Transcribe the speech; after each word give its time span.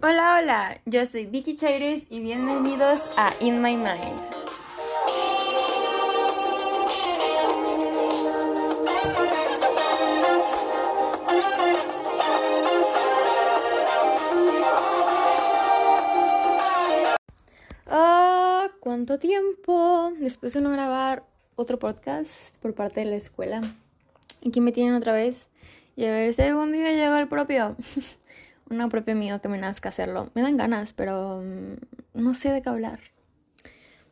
Hola, 0.00 0.38
hola, 0.38 0.80
yo 0.84 1.04
soy 1.06 1.26
Vicky 1.26 1.56
Chaires 1.56 2.04
y 2.08 2.20
bienvenidos 2.20 3.00
a 3.16 3.32
In 3.40 3.60
My 3.60 3.76
Mind. 3.76 4.16
Ah, 17.88 18.68
¿cuánto 18.78 19.18
tiempo? 19.18 20.12
Después 20.20 20.52
de 20.52 20.60
no 20.60 20.70
grabar 20.70 21.24
otro 21.56 21.80
podcast 21.80 22.56
por 22.58 22.72
parte 22.72 23.00
de 23.00 23.06
la 23.06 23.16
escuela. 23.16 23.62
Aquí 24.46 24.60
me 24.60 24.70
tienen 24.70 24.94
otra 24.94 25.12
vez. 25.12 25.48
Y 25.96 26.04
a 26.04 26.12
ver 26.12 26.32
si 26.32 26.42
algún 26.42 26.70
día 26.70 26.92
llega 26.92 27.18
el 27.18 27.26
propio. 27.26 27.74
Una 28.70 28.88
propia 28.88 29.14
mío 29.14 29.40
que 29.40 29.48
me 29.48 29.58
nazca 29.58 29.88
hacerlo. 29.88 30.30
Me 30.34 30.42
dan 30.42 30.56
ganas, 30.56 30.92
pero 30.92 31.42
mm, 31.42 32.20
no 32.20 32.34
sé 32.34 32.52
de 32.52 32.62
qué 32.62 32.68
hablar. 32.68 33.00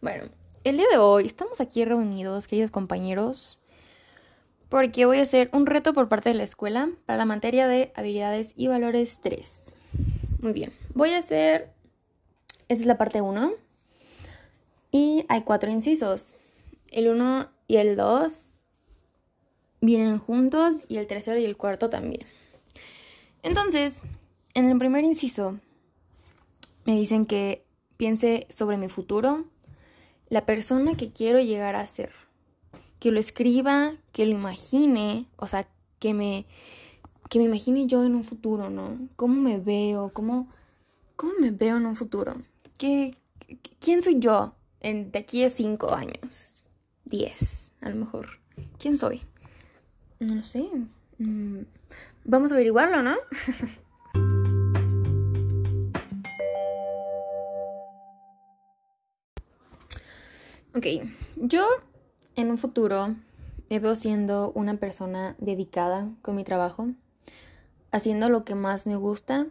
Bueno, 0.00 0.24
el 0.64 0.76
día 0.78 0.86
de 0.90 0.98
hoy 0.98 1.26
estamos 1.26 1.60
aquí 1.60 1.84
reunidos, 1.84 2.46
queridos 2.46 2.70
compañeros, 2.70 3.60
porque 4.68 5.04
voy 5.04 5.18
a 5.18 5.22
hacer 5.22 5.50
un 5.52 5.66
reto 5.66 5.92
por 5.92 6.08
parte 6.08 6.30
de 6.30 6.34
la 6.34 6.44
escuela 6.44 6.90
para 7.06 7.18
la 7.18 7.24
materia 7.24 7.68
de 7.68 7.92
habilidades 7.94 8.52
y 8.56 8.66
valores 8.68 9.20
3. 9.22 9.74
Muy 10.40 10.52
bien, 10.52 10.72
voy 10.94 11.12
a 11.12 11.18
hacer... 11.18 11.72
Esta 12.68 12.82
es 12.82 12.86
la 12.86 12.98
parte 12.98 13.20
1. 13.20 13.52
Y 14.90 15.24
hay 15.28 15.42
cuatro 15.42 15.70
incisos. 15.70 16.34
El 16.90 17.08
1 17.08 17.48
y 17.68 17.76
el 17.76 17.96
2 17.96 18.46
vienen 19.80 20.18
juntos 20.18 20.84
y 20.88 20.96
el 20.96 21.06
tercero 21.06 21.38
y 21.38 21.44
el 21.44 21.56
cuarto 21.56 21.90
también. 21.90 22.26
Entonces, 23.42 24.02
en 24.56 24.70
el 24.70 24.78
primer 24.78 25.04
inciso 25.04 25.60
me 26.86 26.96
dicen 26.96 27.26
que 27.26 27.66
piense 27.98 28.46
sobre 28.48 28.78
mi 28.78 28.88
futuro, 28.88 29.44
la 30.30 30.46
persona 30.46 30.96
que 30.96 31.12
quiero 31.12 31.38
llegar 31.40 31.76
a 31.76 31.86
ser. 31.86 32.10
Que 32.98 33.10
lo 33.10 33.20
escriba, 33.20 33.96
que 34.12 34.24
lo 34.24 34.32
imagine, 34.32 35.26
o 35.36 35.46
sea, 35.46 35.68
que 35.98 36.14
me 36.14 36.46
que 37.28 37.38
me 37.38 37.44
imagine 37.44 37.86
yo 37.86 38.04
en 38.04 38.14
un 38.14 38.24
futuro, 38.24 38.70
¿no? 38.70 38.98
¿Cómo 39.16 39.34
me 39.34 39.58
veo? 39.58 40.10
¿Cómo, 40.14 40.48
cómo 41.16 41.32
me 41.38 41.50
veo 41.50 41.76
en 41.76 41.84
un 41.84 41.96
futuro? 41.96 42.34
¿Qué, 42.78 43.18
¿Quién 43.78 44.02
soy 44.02 44.20
yo 44.20 44.54
en, 44.80 45.10
de 45.10 45.18
aquí 45.18 45.44
a 45.44 45.50
cinco 45.50 45.92
años? 45.92 46.64
Diez, 47.04 47.72
a 47.82 47.90
lo 47.90 47.96
mejor. 47.96 48.40
¿Quién 48.78 48.96
soy? 48.96 49.22
No 50.20 50.34
lo 50.34 50.42
sé. 50.44 50.66
Mm, 51.18 51.62
vamos 52.24 52.52
a 52.52 52.54
averiguarlo, 52.54 53.02
¿no? 53.02 53.16
ok, 60.76 60.86
yo 61.36 61.66
en 62.34 62.50
un 62.50 62.58
futuro 62.58 63.16
me 63.70 63.80
veo 63.80 63.96
siendo 63.96 64.52
una 64.52 64.76
persona 64.76 65.34
dedicada 65.38 66.10
con 66.20 66.36
mi 66.36 66.44
trabajo, 66.44 66.88
haciendo 67.92 68.28
lo 68.28 68.44
que 68.44 68.54
más 68.54 68.86
me 68.86 68.96
gusta. 68.96 69.46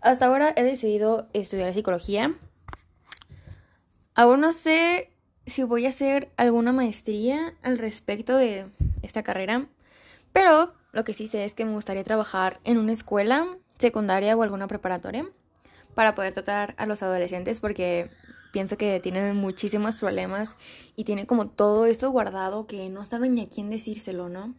Hasta 0.00 0.26
ahora 0.26 0.54
he 0.56 0.62
decidido 0.62 1.28
estudiar 1.34 1.74
psicología. 1.74 2.34
Aún 4.14 4.40
no 4.40 4.52
sé 4.54 5.10
si 5.44 5.62
voy 5.62 5.84
a 5.84 5.90
hacer 5.90 6.32
alguna 6.38 6.72
maestría 6.72 7.52
al 7.62 7.76
respecto 7.76 8.34
de 8.36 8.66
esta 9.02 9.22
carrera, 9.22 9.66
pero 10.32 10.72
lo 10.92 11.04
que 11.04 11.12
sí 11.12 11.26
sé 11.26 11.44
es 11.44 11.52
que 11.52 11.66
me 11.66 11.72
gustaría 11.72 12.02
trabajar 12.02 12.60
en 12.64 12.78
una 12.78 12.92
escuela 12.92 13.46
secundaria 13.78 14.34
o 14.34 14.42
alguna 14.42 14.68
preparatoria 14.68 15.28
para 15.94 16.14
poder 16.14 16.32
tratar 16.32 16.74
a 16.78 16.86
los 16.86 17.02
adolescentes 17.02 17.60
porque 17.60 18.10
pienso 18.56 18.78
que 18.78 19.00
tienen 19.00 19.36
muchísimos 19.36 19.96
problemas 19.96 20.56
y 20.96 21.04
tienen 21.04 21.26
como 21.26 21.46
todo 21.46 21.84
eso 21.84 22.10
guardado 22.10 22.66
que 22.66 22.88
no 22.88 23.04
saben 23.04 23.34
ni 23.34 23.42
a 23.42 23.48
quién 23.50 23.68
decírselo, 23.68 24.30
¿no? 24.30 24.54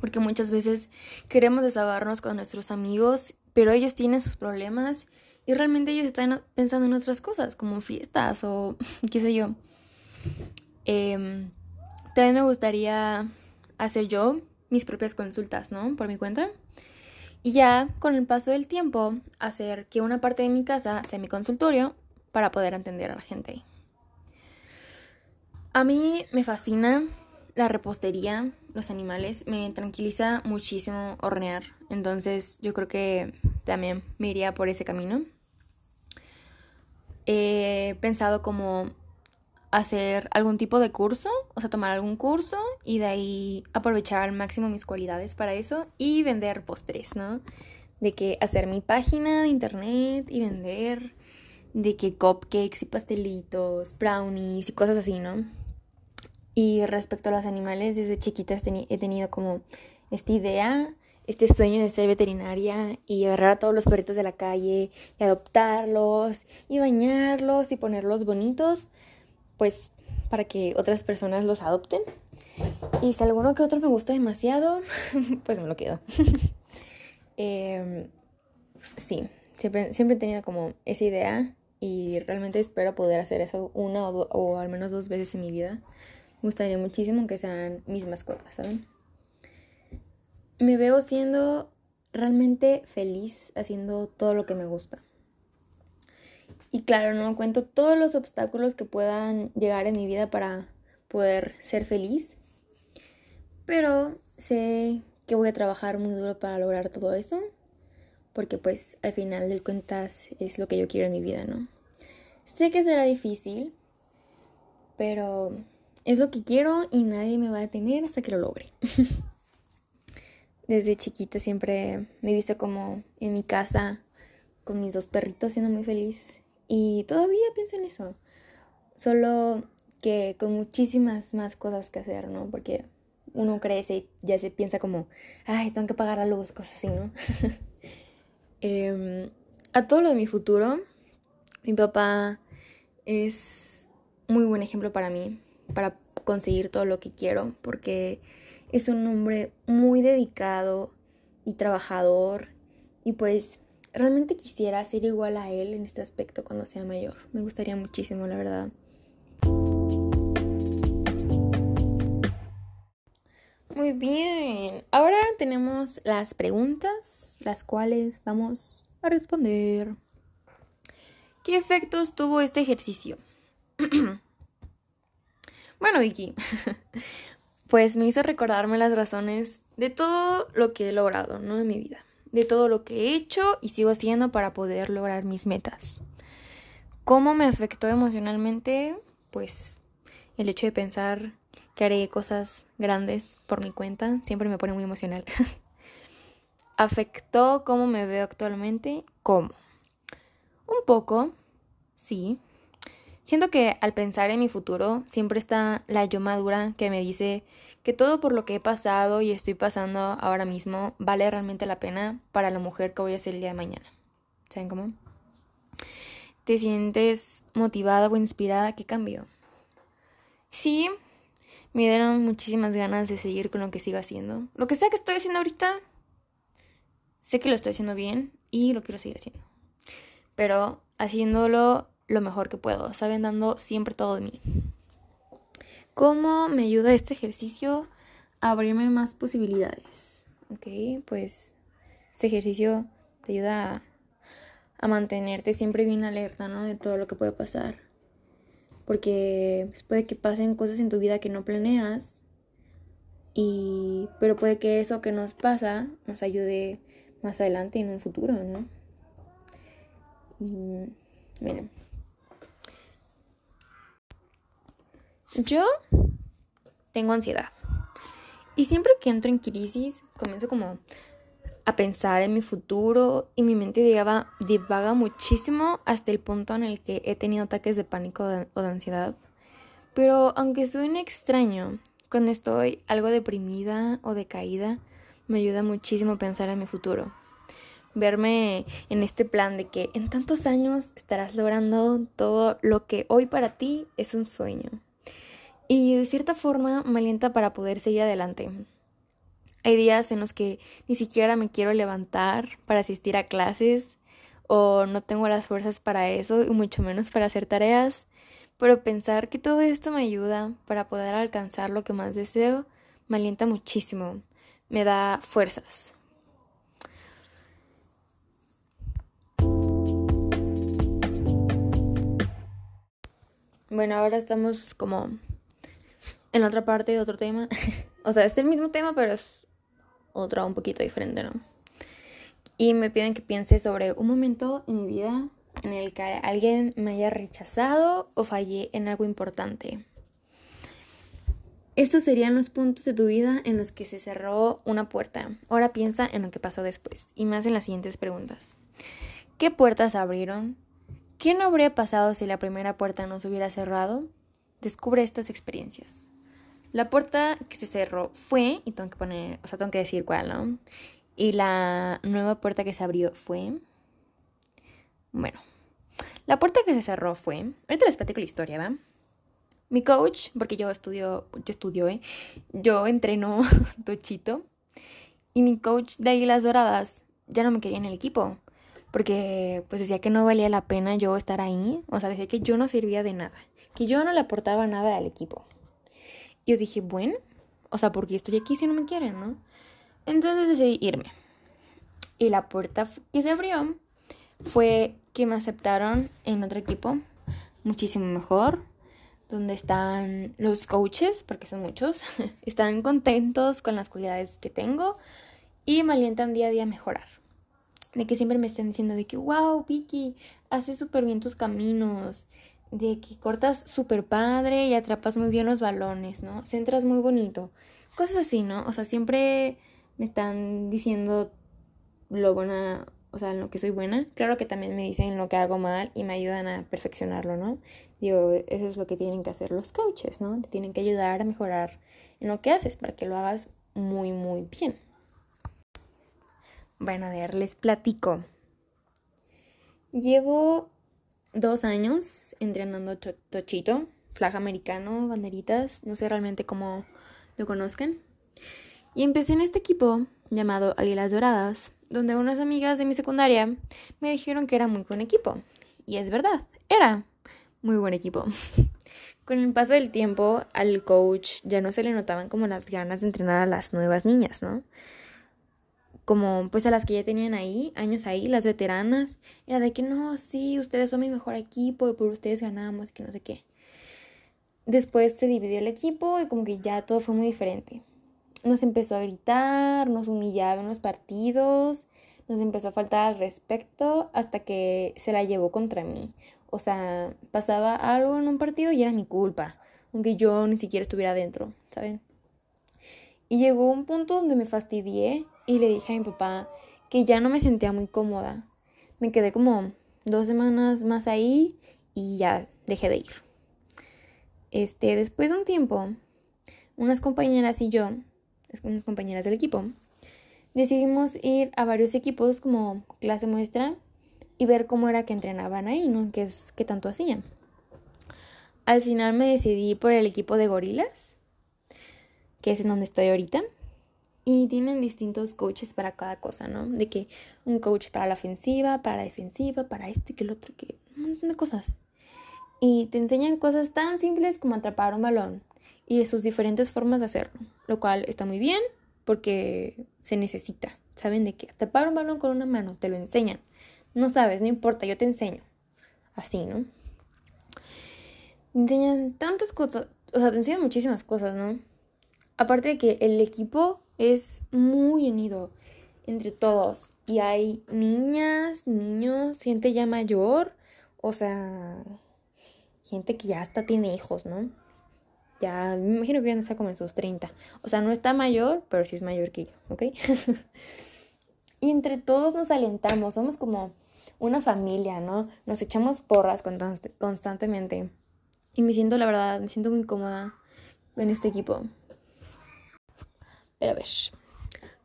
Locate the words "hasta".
118.04-118.22, 275.84-276.10, 484.14-484.38, 563.42-563.66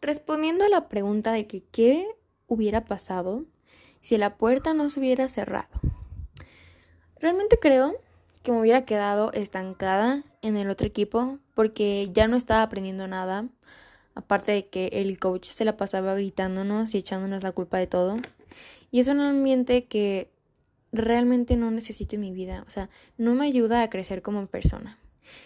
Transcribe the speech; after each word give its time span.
respondiendo 0.01 0.65
a 0.65 0.69
la 0.69 0.89
pregunta 0.89 1.31
de 1.31 1.47
que 1.47 1.63
qué 1.71 2.07
hubiera 2.47 2.85
pasado 2.85 3.45
si 3.99 4.17
la 4.17 4.37
puerta 4.37 4.73
no 4.73 4.89
se 4.89 4.99
hubiera 4.99 5.29
cerrado. 5.29 5.69
Realmente 7.19 7.57
creo 7.57 7.95
que 8.43 8.51
me 8.51 8.59
hubiera 8.59 8.83
quedado 8.83 9.31
estancada 9.31 10.23
en 10.41 10.57
el 10.57 10.69
otro 10.69 10.85
equipo 10.85 11.39
porque 11.55 12.09
ya 12.11 12.27
no 12.27 12.35
estaba 12.35 12.63
aprendiendo 12.63 13.07
nada. 13.07 13.47
Aparte 14.15 14.51
de 14.51 14.67
que 14.67 14.87
el 14.91 15.17
coach 15.19 15.47
se 15.47 15.65
la 15.65 15.77
pasaba 15.77 16.13
gritándonos 16.15 16.93
y 16.93 16.97
echándonos 16.97 17.41
la 17.41 17.53
culpa 17.53 17.77
de 17.77 17.87
todo. 17.87 18.17
Y 18.91 18.99
es 18.99 19.07
un 19.07 19.21
ambiente 19.21 19.85
que 19.85 20.29
realmente 20.91 21.55
no 21.55 21.71
necesito 21.71 22.15
en 22.15 22.21
mi 22.21 22.31
vida. 22.31 22.63
O 22.67 22.69
sea, 22.69 22.89
no 23.17 23.33
me 23.33 23.45
ayuda 23.45 23.81
a 23.81 23.89
crecer 23.89 24.21
como 24.21 24.45
persona. 24.47 24.99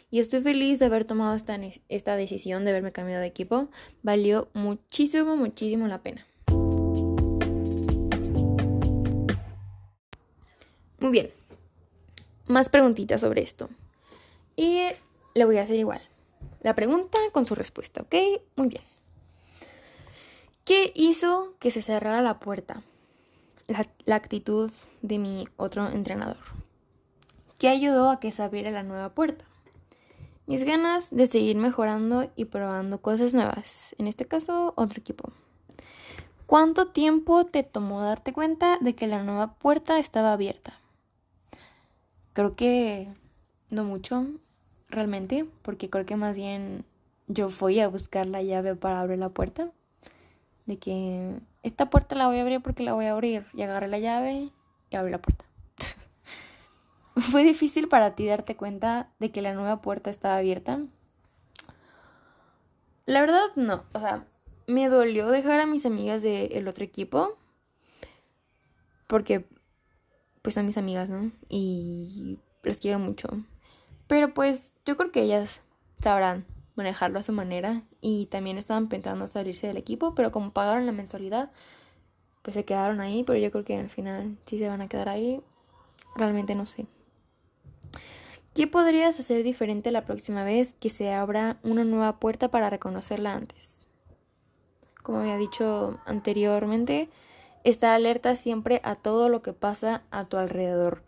Y 0.10 0.20
estoy 0.20 0.42
feliz 0.42 0.80
de 0.80 0.86
haber 0.86 1.06
tomado 1.06 1.36
esta, 1.36 2.16
decisión 2.16 2.66
de 2.66 2.72
haberme 2.72 2.92
cambiado 2.92 3.22
de 3.22 3.28
equipo. 3.28 3.70
Valió 4.04 4.50
muchísimo, 4.54 5.36
muchísimo 5.36 5.88
la 5.88 6.02
pena. 6.02 6.26
Muy 11.00 11.12
bien. 11.12 11.32
Más 12.48 12.70
preguntitas 12.70 13.22
sobre 13.22 13.42
esto. 13.42 13.70
Y 14.56 14.84
le 15.36 15.46
voy 15.46 15.58
a 15.58 15.64
hacer 15.64 15.78
igual. 15.78 16.02
La 16.62 16.76
pregunta 16.76 17.18
con 17.32 17.46
su 17.46 17.56
respuesta, 17.56 18.02
¿ok? 18.02 18.16
Muy 18.56 18.68
bien. 18.68 18.84
¿Qué 20.68 20.92
hizo 20.96 21.54
que 21.60 21.72
se 21.72 21.82
cerrara 21.82 22.22
la 22.22 22.40
puerta? 22.40 22.84
La, 23.68 24.16
actitud 24.16 24.70
de 25.02 25.18
mi 25.18 25.48
otro 25.56 25.90
entrenador. 25.90 26.44
¿Qué 27.58 27.70
ayudó 27.70 28.10
a 28.10 28.20
que 28.20 28.34
se 28.34 28.44
abriera 28.44 28.70
la 28.72 28.84
nueva 28.84 29.14
puerta? 29.14 29.46
Mis 30.48 30.64
ganas 30.64 31.12
de 31.12 31.28
seguir 31.28 31.58
mejorando 31.58 32.32
y 32.36 32.46
probando 32.46 33.02
cosas 33.02 33.34
nuevas, 33.34 33.94
en 34.00 34.08
este 34.08 34.26
caso 34.26 34.74
otro 34.76 35.00
equipo. 35.00 35.32
¿Cuánto 36.46 36.88
tiempo 36.88 37.46
te 37.46 37.64
tomó 37.64 38.02
darte 38.02 38.32
cuenta 38.32 38.78
de 38.80 38.96
que 38.96 39.06
la 39.08 39.22
nueva 39.24 39.56
puerta 39.56 40.00
estaba 40.00 40.32
abierta? 40.32 40.80
Creo 42.32 42.56
que 42.56 43.14
no 43.70 43.84
mucho, 43.84 44.26
realmente, 44.90 45.46
porque 45.62 45.90
creo 45.90 46.06
que 46.06 46.16
más 46.16 46.38
bien 46.38 46.86
yo 47.28 47.50
fui 47.50 47.80
a 47.82 47.90
buscar 47.90 48.26
la 48.26 48.42
llave 48.42 48.76
para 48.76 49.02
abrir 49.02 49.20
la 49.20 49.30
puerta. 49.30 49.72
De 50.66 50.78
que 50.78 51.40
esta 51.64 51.90
puerta 51.90 52.16
la 52.16 52.28
voy 52.28 52.38
a 52.38 52.42
abrir 52.42 52.62
porque 52.62 52.84
la 52.84 52.94
voy 52.94 53.06
a 53.06 53.12
abrir. 53.12 53.46
Y 53.54 53.64
agarré 53.64 53.88
la 53.88 54.00
llave 54.00 54.52
y 54.90 54.96
abrí 54.96 55.12
la 55.12 55.22
puerta. 55.22 55.47
¿Fue 57.32 57.44
difícil 57.44 57.88
para 57.88 58.16
ti 58.16 58.28
darte 58.28 58.56
cuenta 58.56 59.10
de 59.20 59.32
que 59.32 59.42
la 59.42 59.54
nueva 59.54 59.82
puerta 59.82 60.10
estaba 60.10 60.38
abierta? 60.38 60.80
La 63.06 63.22
verdad 63.22 63.46
no, 63.56 63.86
o 63.94 64.00
sea, 64.00 64.28
me 64.68 64.88
dolió 64.90 65.28
dejar 65.30 65.60
a 65.60 65.66
mis 65.66 65.86
amigas 65.86 66.22
del 66.22 66.68
otro 66.68 66.84
equipo 66.84 67.38
porque 69.08 69.48
pues 70.42 70.54
son 70.54 70.66
mis 70.66 70.78
amigas, 70.78 71.10
¿no? 71.10 71.32
Y 71.50 72.40
las 72.64 72.78
quiero 72.78 73.00
mucho. 73.00 73.30
Pero 74.08 74.34
pues 74.34 74.74
yo 74.86 74.96
creo 74.96 75.12
que 75.12 75.24
ellas 75.24 75.62
sabrán 76.02 76.46
manejarlo 76.76 77.18
a 77.20 77.24
su 77.24 77.32
manera 77.32 77.82
y 78.00 78.28
también 78.28 78.58
estaban 78.58 78.90
pensando 78.90 79.28
salirse 79.28 79.68
del 79.68 79.78
equipo, 79.78 80.14
pero 80.14 80.32
como 80.32 80.52
pagaron 80.52 80.86
la 80.86 80.92
mensualidad, 80.92 81.52
pues 82.44 82.54
se 82.54 82.66
quedaron 82.66 83.02
ahí, 83.02 83.24
pero 83.24 83.40
yo 83.40 83.52
creo 83.52 83.66
que 83.66 83.78
al 83.78 83.90
final 83.90 84.38
sí 84.46 84.60
se 84.60 84.70
van 84.70 84.82
a 84.82 84.88
quedar 84.88 85.10
ahí. 85.10 85.42
Realmente 86.16 86.54
no 86.54 86.66
sé. 86.66 86.86
¿Qué 88.54 88.66
podrías 88.66 89.20
hacer 89.20 89.44
diferente 89.44 89.92
la 89.92 90.06
próxima 90.06 90.44
vez 90.44 90.74
que 90.74 90.90
se 90.90 91.14
abra 91.14 91.58
una 91.62 91.84
nueva 91.84 92.20
puerta 92.20 92.50
para 92.50 92.72
reconocerla 92.72 93.34
antes? 93.34 93.88
Como 95.04 95.20
había 95.20 95.38
dicho 95.38 96.00
anteriormente, 96.06 97.10
estar 97.64 97.94
alerta 97.94 98.36
siempre 98.36 98.82
a 98.84 98.96
todo 98.96 99.30
lo 99.30 99.42
que 99.42 99.54
pasa 99.54 100.04
a 100.10 100.26
tu 100.26 100.38
alrededor. 100.38 101.04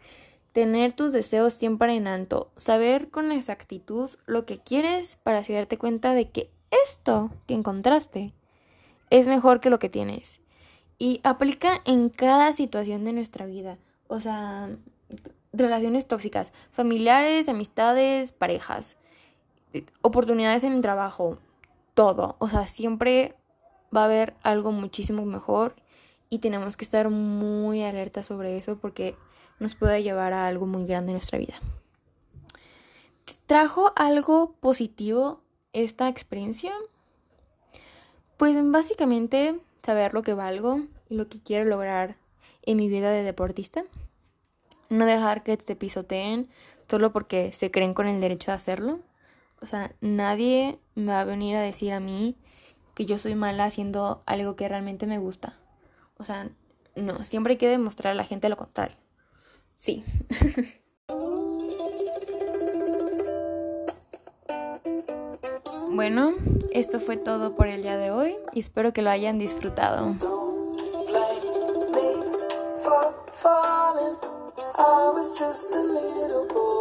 Tener 0.52 0.94
tus 0.94 1.12
deseos 1.12 1.54
siempre 1.54 1.96
en 1.96 2.06
alto. 2.06 2.52
Saber 2.58 3.10
con 3.10 3.32
exactitud 3.32 4.12
lo 4.26 4.46
que 4.46 4.60
quieres 4.60 5.16
para 5.16 5.40
así 5.40 5.54
darte 5.54 5.78
cuenta 5.78 6.14
de 6.14 6.30
que 6.30 6.52
esto 6.86 7.32
que 7.48 7.56
encontraste 7.56 8.34
es 9.10 9.28
mejor 9.28 9.60
que 9.60 9.70
lo 9.70 9.80
que 9.80 9.90
tienes. 9.90 10.40
Y 10.98 11.20
aplica 11.24 11.82
en 11.86 12.10
cada 12.10 12.54
situación 12.54 13.06
de 13.06 13.14
nuestra 13.14 13.46
vida. 13.46 13.78
O 14.08 14.20
sea, 14.20 14.70
relaciones 15.54 16.08
tóxicas, 16.08 16.54
familiares, 16.72 17.50
amistades, 17.50 18.32
parejas, 18.32 18.98
oportunidades 20.02 20.64
en 20.64 20.74
el 20.74 20.82
trabajo, 20.82 21.38
todo. 21.94 22.36
O 22.40 22.48
sea, 22.48 22.68
siempre 22.68 23.36
va 23.96 24.04
a 24.04 24.06
haber 24.06 24.36
algo 24.44 24.72
muchísimo 24.72 25.26
mejor 25.26 25.76
y 26.30 26.40
tenemos 26.40 26.78
que 26.78 26.86
estar 26.86 27.10
muy 27.10 27.84
alerta 27.84 28.24
sobre 28.24 28.58
eso 28.58 28.78
porque 28.78 29.16
nos 29.60 29.76
puede 29.76 30.04
llevar 30.04 30.34
a 30.34 30.48
algo 30.48 30.66
muy 30.66 30.86
grande 30.86 31.12
en 31.12 31.18
nuestra 31.18 31.40
vida. 31.40 31.56
¿Trajo 33.46 33.94
algo 33.96 34.54
positivo 34.60 35.42
esta 35.74 36.08
experiencia? 36.08 36.72
Pues 38.38 38.56
básicamente 38.72 39.60
saber 39.84 40.14
lo 40.14 40.24
que 40.24 40.34
valgo 40.34 40.82
y 41.10 41.16
lo 41.16 41.28
que 41.28 41.42
quiero 41.42 41.68
lograr 41.68 42.18
en 42.62 42.78
mi 42.78 42.88
vida 42.88 43.12
de 43.12 43.24
deportista. 43.24 43.84
No 44.90 45.06
dejar 45.06 45.44
que 45.44 45.56
te 45.58 45.76
pisoteen 45.76 46.50
solo 46.90 47.12
porque 47.12 47.54
se 47.54 47.72
creen 47.72 47.94
con 47.94 48.08
el 48.08 48.20
derecho 48.20 48.52
de 48.52 48.56
hacerlo. 48.56 49.00
O 49.62 49.66
sea, 49.66 49.94
nadie 50.02 50.80
me 50.96 51.12
va 51.12 51.22
a 51.22 51.26
venir 51.26 51.56
a 51.56 51.62
decir 51.62 51.94
a 51.94 52.00
mí 52.00 52.36
que 52.96 53.06
yo 53.06 53.18
soy 53.18 53.36
mala 53.36 53.66
haciendo 53.66 54.24
algo 54.26 54.56
que 54.56 54.68
realmente 54.68 55.06
me 55.06 55.20
gusta. 55.20 55.58
O 56.18 56.26
sea, 56.26 56.50
no, 56.96 57.26
siempre 57.26 57.52
hay 57.54 57.58
que 57.58 57.68
demostrar 57.70 58.12
a 58.12 58.16
la 58.16 58.24
gente 58.24 58.50
lo 58.50 58.58
contrario. 58.58 58.98
Sí. 59.78 60.04
bueno, 65.92 66.34
esto 66.74 67.00
fue 67.00 67.16
todo 67.18 67.56
por 67.56 67.68
el 67.68 67.84
día 67.84 67.98
de 67.98 68.12
hoy 68.12 68.36
y 68.54 68.60
espero 68.60 68.92
que 68.92 69.02
lo 69.02 69.10
hayan 69.10 69.40
disfrutado. 69.40 70.16
I 74.80 75.12
was 75.14 75.38
just 75.38 75.76
a 75.76 75.80
little 75.82 76.48
boy. 76.48 76.79